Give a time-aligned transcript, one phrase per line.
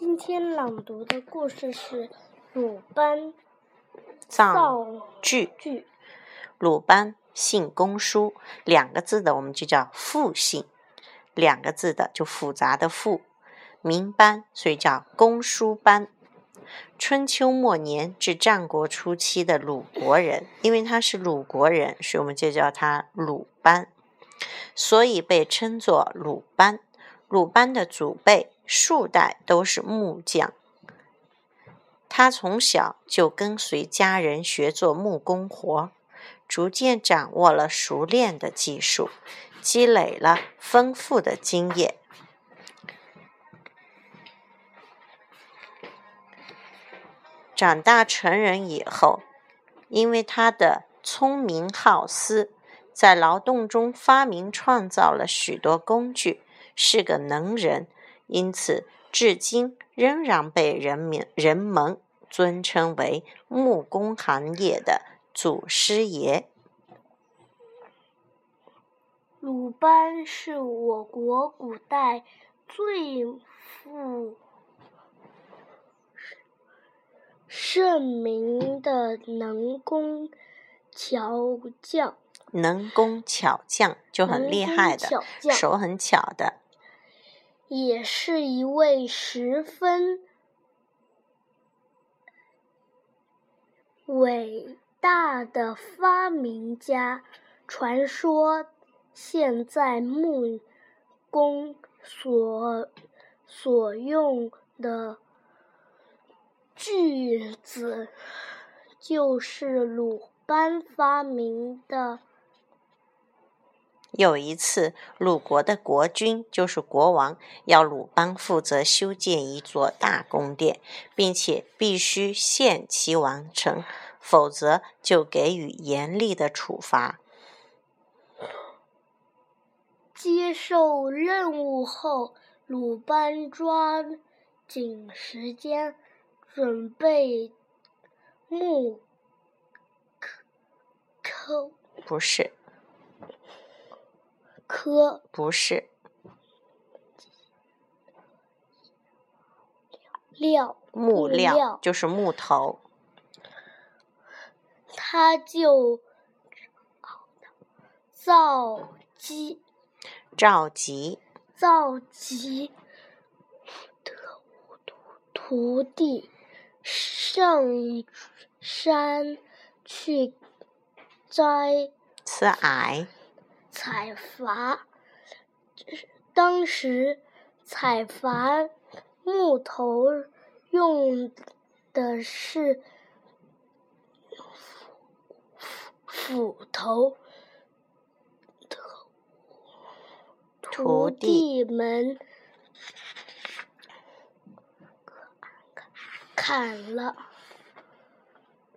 [0.00, 2.08] 今天朗读的故事是
[2.54, 3.34] 《鲁班
[4.26, 4.86] 造
[5.20, 5.50] 句》。
[6.58, 8.32] 鲁班姓公叔，
[8.64, 10.64] 两个字的我们就叫复姓，
[11.34, 13.20] 两个字的就复杂的复。
[13.82, 16.08] 名班，所以叫公叔班。
[16.98, 23.92] 春秋末年至战国初期的鲁国人，因为他是鲁国人，所以我们就叫他鲁班，
[24.74, 26.80] 所以被称作鲁班。
[27.30, 28.50] 鲁班的祖辈。
[28.72, 30.52] 数代都是木匠，
[32.08, 35.90] 他从小就跟随家人学做木工活，
[36.46, 39.10] 逐渐掌握了熟练的技术，
[39.60, 41.96] 积累了丰富的经验。
[47.56, 49.20] 长大成人以后，
[49.88, 52.52] 因为他的聪明好思，
[52.92, 56.44] 在劳动中发明创造了许多工具，
[56.82, 57.86] 是个能人。
[58.26, 65.02] 因此，至今仍然被人民人们尊称为木工行业的
[65.34, 66.48] 祖师爷。
[69.40, 72.24] 鲁班是我国古代
[72.66, 74.36] 最负
[77.46, 80.30] 盛名的能工
[80.90, 82.16] 巧匠。
[82.52, 86.59] 能工巧匠就很厉害的，手很巧的。
[87.70, 90.18] 也是一位十分
[94.06, 97.22] 伟大的发明家。
[97.68, 98.66] 传说，
[99.14, 100.58] 现在木
[101.30, 102.88] 工所
[103.46, 104.50] 所用
[104.82, 105.18] 的
[106.74, 108.08] 锯子，
[108.98, 112.18] 就是鲁班发明的。
[114.12, 120.80] 有一次，鲁国的国君就是国王，要鲁班负责修建一座大宫殿，
[121.14, 123.84] 并且必须限期完成，
[124.18, 127.20] 否则就给予严厉的处罚。
[130.14, 132.34] 接受任务后，
[132.66, 134.04] 鲁班抓
[134.68, 135.94] 紧时间
[136.52, 137.52] 准备
[138.48, 139.00] 木
[141.22, 141.72] 坑，
[142.04, 142.52] 不是。
[144.72, 145.90] 科不是
[150.30, 152.78] 料木料就是木头，
[154.96, 156.00] 他就
[158.12, 158.88] 造
[159.18, 159.60] 机
[160.36, 161.18] 召集
[161.56, 162.70] 召集
[164.04, 164.12] 的
[165.34, 166.30] 徒弟
[166.84, 167.64] 上
[168.60, 169.36] 山
[169.84, 170.32] 去
[171.28, 171.90] 摘
[172.24, 173.08] 刺矮。
[173.70, 174.86] 采伐，
[176.34, 177.20] 当时
[177.64, 178.68] 采伐
[179.22, 180.06] 木头
[180.70, 181.32] 用
[181.92, 182.82] 的是
[186.06, 187.16] 斧头。
[190.72, 192.18] 徒弟们
[196.34, 197.16] 砍了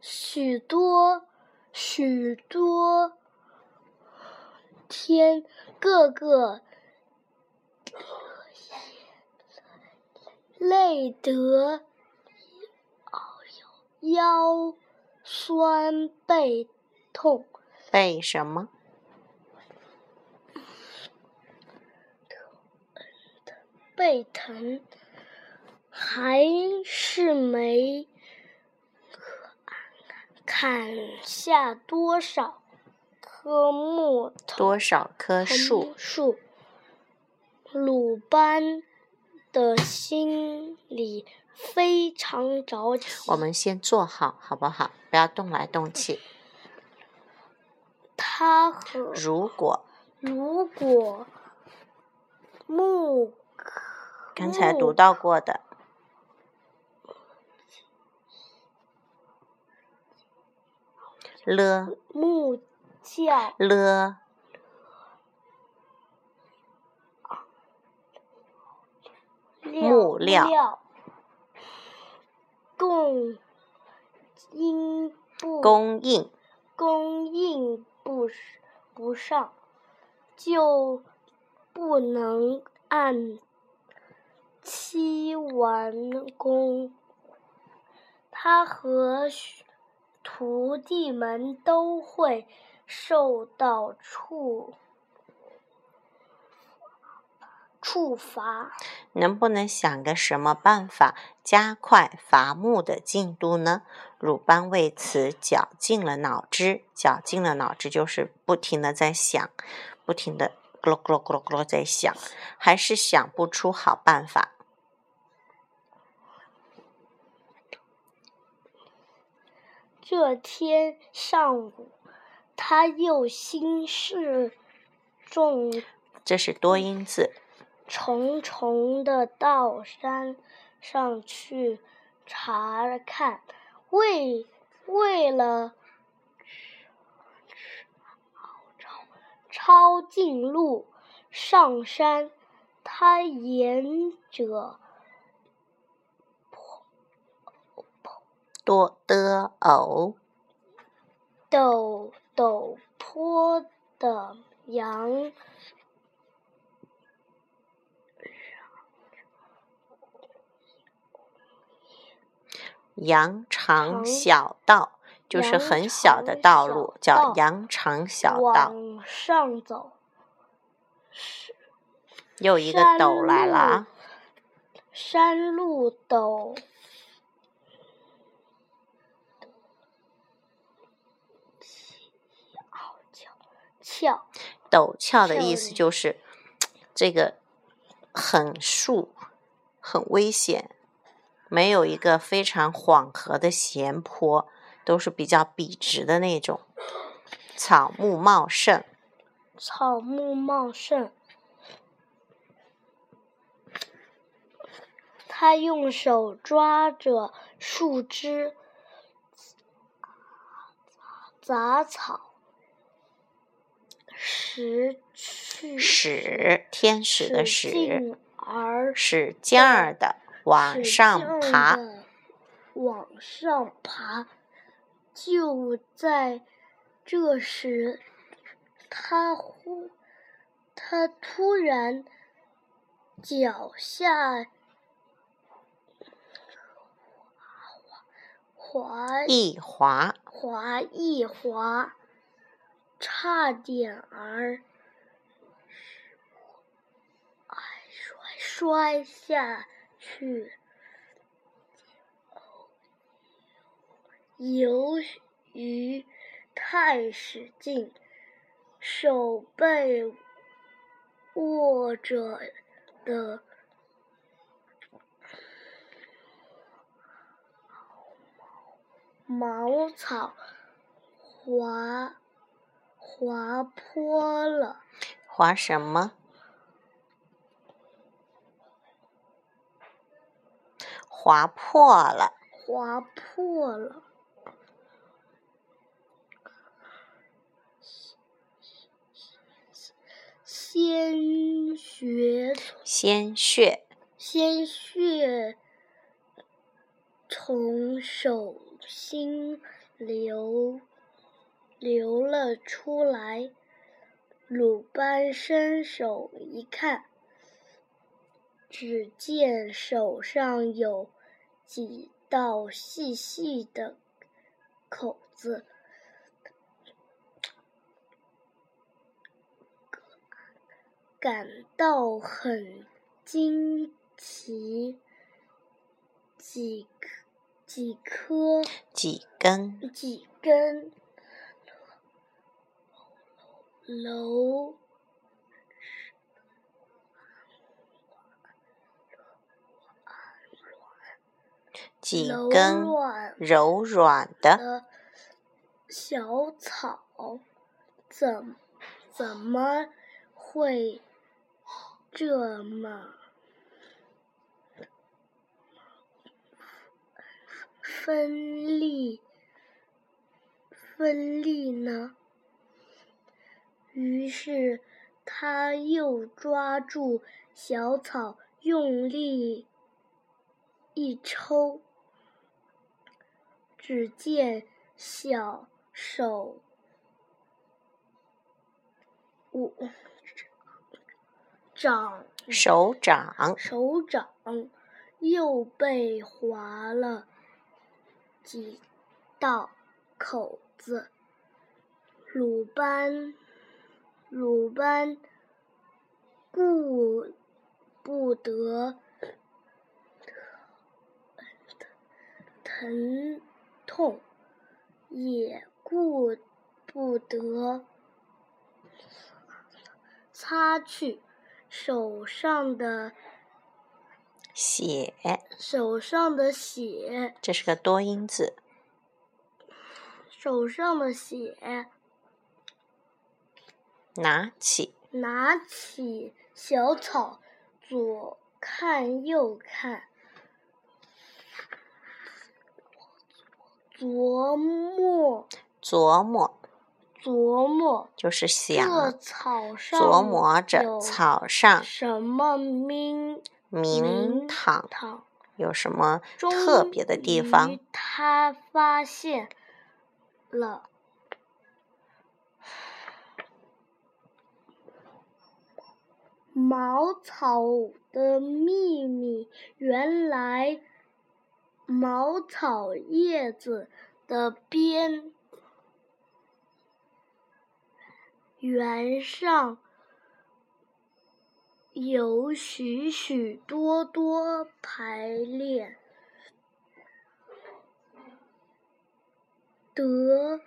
[0.01, 1.25] 许多
[1.71, 3.17] 许多。
[4.95, 5.43] 天，
[5.79, 6.61] 个个
[10.59, 11.81] 累得
[14.01, 14.75] 腰
[15.23, 16.69] 酸背
[17.11, 17.43] 痛。
[17.89, 18.69] 背什么？
[23.95, 24.79] 背疼，
[25.89, 26.45] 还
[26.85, 28.07] 是没
[30.45, 32.62] 砍下多少。
[33.43, 35.93] 棵木头，多少棵树？
[35.97, 36.39] 树。
[37.73, 38.81] 鲁班
[39.51, 43.05] 的心里非常着急。
[43.27, 44.91] 我们先坐好，好不好？
[45.09, 46.21] 不要动来动去。
[48.15, 49.83] 他和如果
[50.21, 51.27] 如果
[52.65, 53.33] 木
[54.33, 55.59] 刚才读到过的
[61.43, 62.61] 了木。
[63.03, 64.17] 叫了
[69.61, 70.79] 木料。
[72.77, 73.37] 供
[74.51, 75.61] 应不。
[75.61, 76.29] 供应。
[76.75, 78.29] 供应不
[78.93, 79.53] 不上，
[80.35, 81.03] 就
[81.71, 83.37] 不能按
[84.61, 86.93] 期完工。
[88.31, 89.29] 他和
[90.23, 92.47] 徒弟们都会。
[92.85, 94.75] 受到处
[97.81, 98.71] 处罚。
[99.13, 103.83] 能不能想个什么办法加快伐木的进度呢？
[104.17, 109.49] 鲁班为此绞尽了脑汁，绞尽了脑汁就是不停的在想，
[110.05, 112.13] 不停的咕噜咕噜咕噜咕噜在想，
[112.57, 114.51] 还是想不出好办法。
[120.01, 121.91] 这天上午，
[122.55, 124.57] 他又心事
[125.25, 125.83] 重，
[126.23, 127.31] 这是多音字，
[127.87, 130.35] 重重的到山
[130.79, 131.79] 上去
[132.25, 133.41] 查看，
[133.89, 134.47] 为
[134.85, 135.73] 为了
[139.49, 140.87] 抄近路
[141.29, 142.31] 上山，
[142.83, 144.79] 他沿着。
[148.65, 150.15] 多的偶，
[151.51, 153.65] 陡陡坡
[153.99, 155.31] 的羊，
[162.95, 164.93] 羊肠小道
[165.29, 168.69] 就是很小的道路，叫羊肠小道。
[168.71, 169.91] 往上走，
[172.39, 173.87] 又一个陡来了啊！
[174.91, 176.57] 山路陡。
[183.93, 184.25] 峭，
[184.71, 186.19] 陡峭的意思就是
[186.95, 187.35] 这个
[188.11, 189.13] 很竖
[189.79, 190.71] 很危险，
[191.47, 194.47] 没有一个非常缓和的斜坡，
[194.83, 196.61] 都是比较笔直的那种。
[197.55, 198.83] 草木茂盛，
[199.57, 201.11] 草木茂盛。
[205.27, 208.55] 他用手抓着树枝，
[211.41, 212.32] 杂草。
[214.25, 220.15] 使去使天使的使，而使劲儿的
[220.45, 221.77] 往上爬，
[222.73, 224.29] 往上爬。
[225.13, 226.39] 就在
[227.03, 227.99] 这时，
[228.89, 229.91] 他忽
[230.73, 232.05] 他突然
[233.21, 234.45] 脚下
[238.55, 241.93] 滑一滑，滑一滑。
[243.05, 244.61] 差点儿
[247.89, 249.67] 摔摔下
[249.99, 250.53] 去，
[254.37, 254.99] 由
[255.51, 256.05] 于
[256.55, 257.93] 太使劲，
[258.79, 260.15] 手被
[261.33, 262.39] 握着
[263.03, 263.43] 的
[269.25, 270.33] 茅草
[271.17, 272.15] 滑。
[273.05, 274.81] 滑坡了，
[275.27, 276.13] 滑什么？
[281.09, 284.03] 滑破了，滑破了。
[290.43, 293.85] 鲜血，鲜血，
[294.17, 295.57] 鲜血
[297.29, 298.55] 从手
[298.87, 299.61] 心
[299.97, 300.79] 流。
[301.83, 303.51] 流了出来，
[304.47, 307.03] 鲁班伸手一看，
[308.69, 311.09] 只见手上有
[311.65, 313.97] 几道细细的
[314.87, 315.65] 口子，
[321.19, 322.85] 感到很
[323.25, 325.01] 惊奇。
[326.37, 326.87] 几
[327.65, 328.61] 几颗，
[328.93, 330.89] 几根，几根。
[333.85, 334.75] 楼
[341.99, 342.85] 几根
[343.37, 344.85] 柔软的
[345.89, 347.03] 小草，
[348.09, 348.55] 怎
[349.11, 349.89] 怎么
[350.33, 351.01] 会
[352.11, 353.13] 这么
[357.81, 359.21] 锋利
[360.71, 362.15] 锋利呢？
[363.93, 364.81] 于是，
[365.23, 367.21] 他又抓住
[367.53, 369.67] 小草，用力
[370.95, 371.79] 一抽，
[373.77, 376.59] 只见小手
[379.51, 379.71] 五
[381.75, 384.27] 掌手掌手掌
[385.19, 387.27] 又被划了
[388.43, 388.79] 几
[389.39, 389.69] 道
[390.17, 391.11] 口子，
[392.33, 393.35] 鲁班。
[394.33, 395.15] 鲁班
[396.49, 397.31] 顾
[398.01, 398.97] 不得
[402.63, 403.39] 疼
[403.85, 404.19] 痛
[405.09, 406.35] 也顾
[406.87, 407.85] 不得
[410.31, 411.21] 擦去
[411.69, 413.11] 手上的
[414.51, 415.13] 血。
[415.59, 417.35] 手上的血。
[417.39, 418.55] 这是个多音字。
[420.27, 421.85] 手上的血。
[424.15, 427.39] 拿起，拿起小草，
[427.87, 430.03] 左看右看，
[433.97, 435.47] 琢磨，
[435.81, 436.59] 琢磨，
[437.23, 444.87] 琢磨，就是这想，草上琢磨着草上什么名名堂。
[444.89, 445.25] 堂？
[445.55, 447.77] 有什么特别的地方。
[447.91, 449.49] 他发现
[450.49, 450.89] 了
[456.53, 457.61] 茅草
[458.11, 460.79] 的秘密，原来
[461.87, 463.89] 茅草叶子
[464.27, 465.33] 的边
[468.59, 469.79] 缘上
[471.93, 475.97] 有许许多多排列
[479.93, 480.61] 得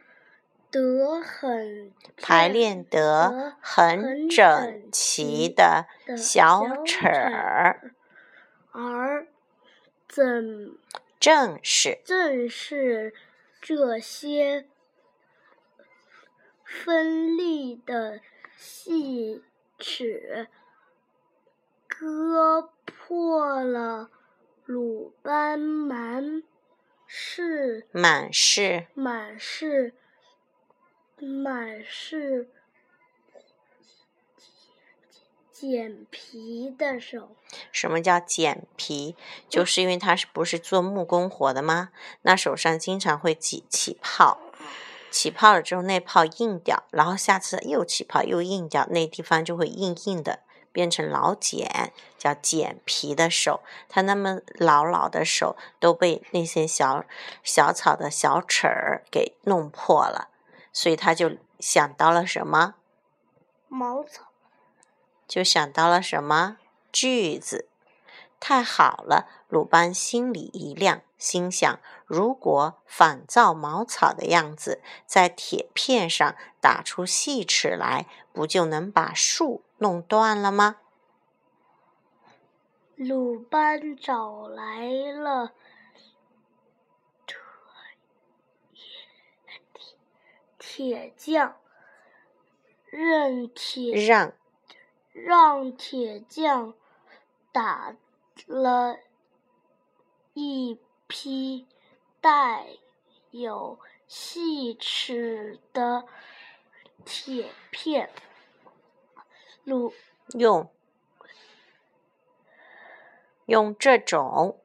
[0.71, 7.95] 得很排练得得很很整整齐齐的的小小齿齿儿，
[8.73, 9.27] 而
[10.09, 10.77] 怎
[11.19, 13.15] 正是正是
[13.61, 14.67] 这些
[16.65, 18.21] 锋利的
[18.57, 19.43] 细
[19.79, 20.49] 齿，
[21.87, 24.11] 割破了
[24.65, 26.43] 鲁班满
[27.07, 29.95] 是满是满是满是
[31.19, 32.51] 满是
[35.51, 37.35] 剪皮的手。
[37.73, 39.17] 什么叫剪皮？
[39.49, 41.89] 就是因为他是不是做木工活的吗？
[42.23, 44.39] 那手上经常会起起泡，
[45.11, 53.63] 起泡了之后那泡硬掉，然后下次又起泡又硬掉，那地方就会硬硬的，变成老茧，叫剪皮的手。
[53.89, 57.07] 他那么老老的手都被那些小
[57.43, 60.29] 小草的小齿儿给弄破了，
[60.77, 62.75] 所以他就想到了什么？
[63.67, 64.25] 茅草。
[65.27, 66.59] 就想到了什么
[66.93, 67.67] 句子？
[68.39, 69.27] 太好了！
[69.49, 78.05] 鲁班心里一亮，心想：如果仿造茅草的样子，在铁片上打出细齿来，
[78.35, 80.77] 不就能把树弄断了吗？
[82.97, 85.53] 鲁班找来了
[90.77, 91.57] 铁匠，
[92.85, 94.35] 任铁让
[95.15, 96.75] 让铁匠
[97.51, 97.97] 打
[98.45, 98.99] 了
[100.35, 101.67] 一批
[102.21, 102.67] 带
[103.31, 106.05] 有细齿的
[107.07, 108.11] 铁片。
[109.65, 109.95] 鲁
[110.35, 110.71] 用
[113.47, 114.61] 用这种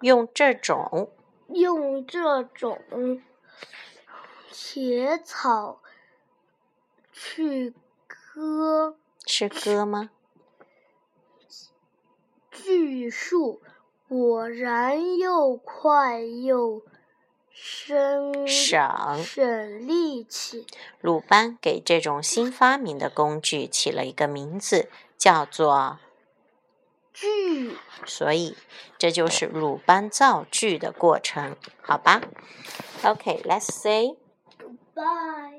[0.00, 1.12] 用这种
[1.48, 3.22] 用这种
[4.50, 5.80] 铁草
[7.12, 7.72] 去
[8.06, 10.10] 割是割吗？
[12.50, 13.60] 锯树，
[14.08, 16.82] 果然又快又
[17.50, 20.66] 省省省力气。
[21.00, 25.98] 鲁班给这种新发明的工具起了一个名字，叫做
[27.16, 28.56] 锯所以
[28.98, 32.20] 这就是鲁班造句的过程，好吧
[33.02, 34.16] ？OK，let's、say。
[34.94, 35.55] ，bye。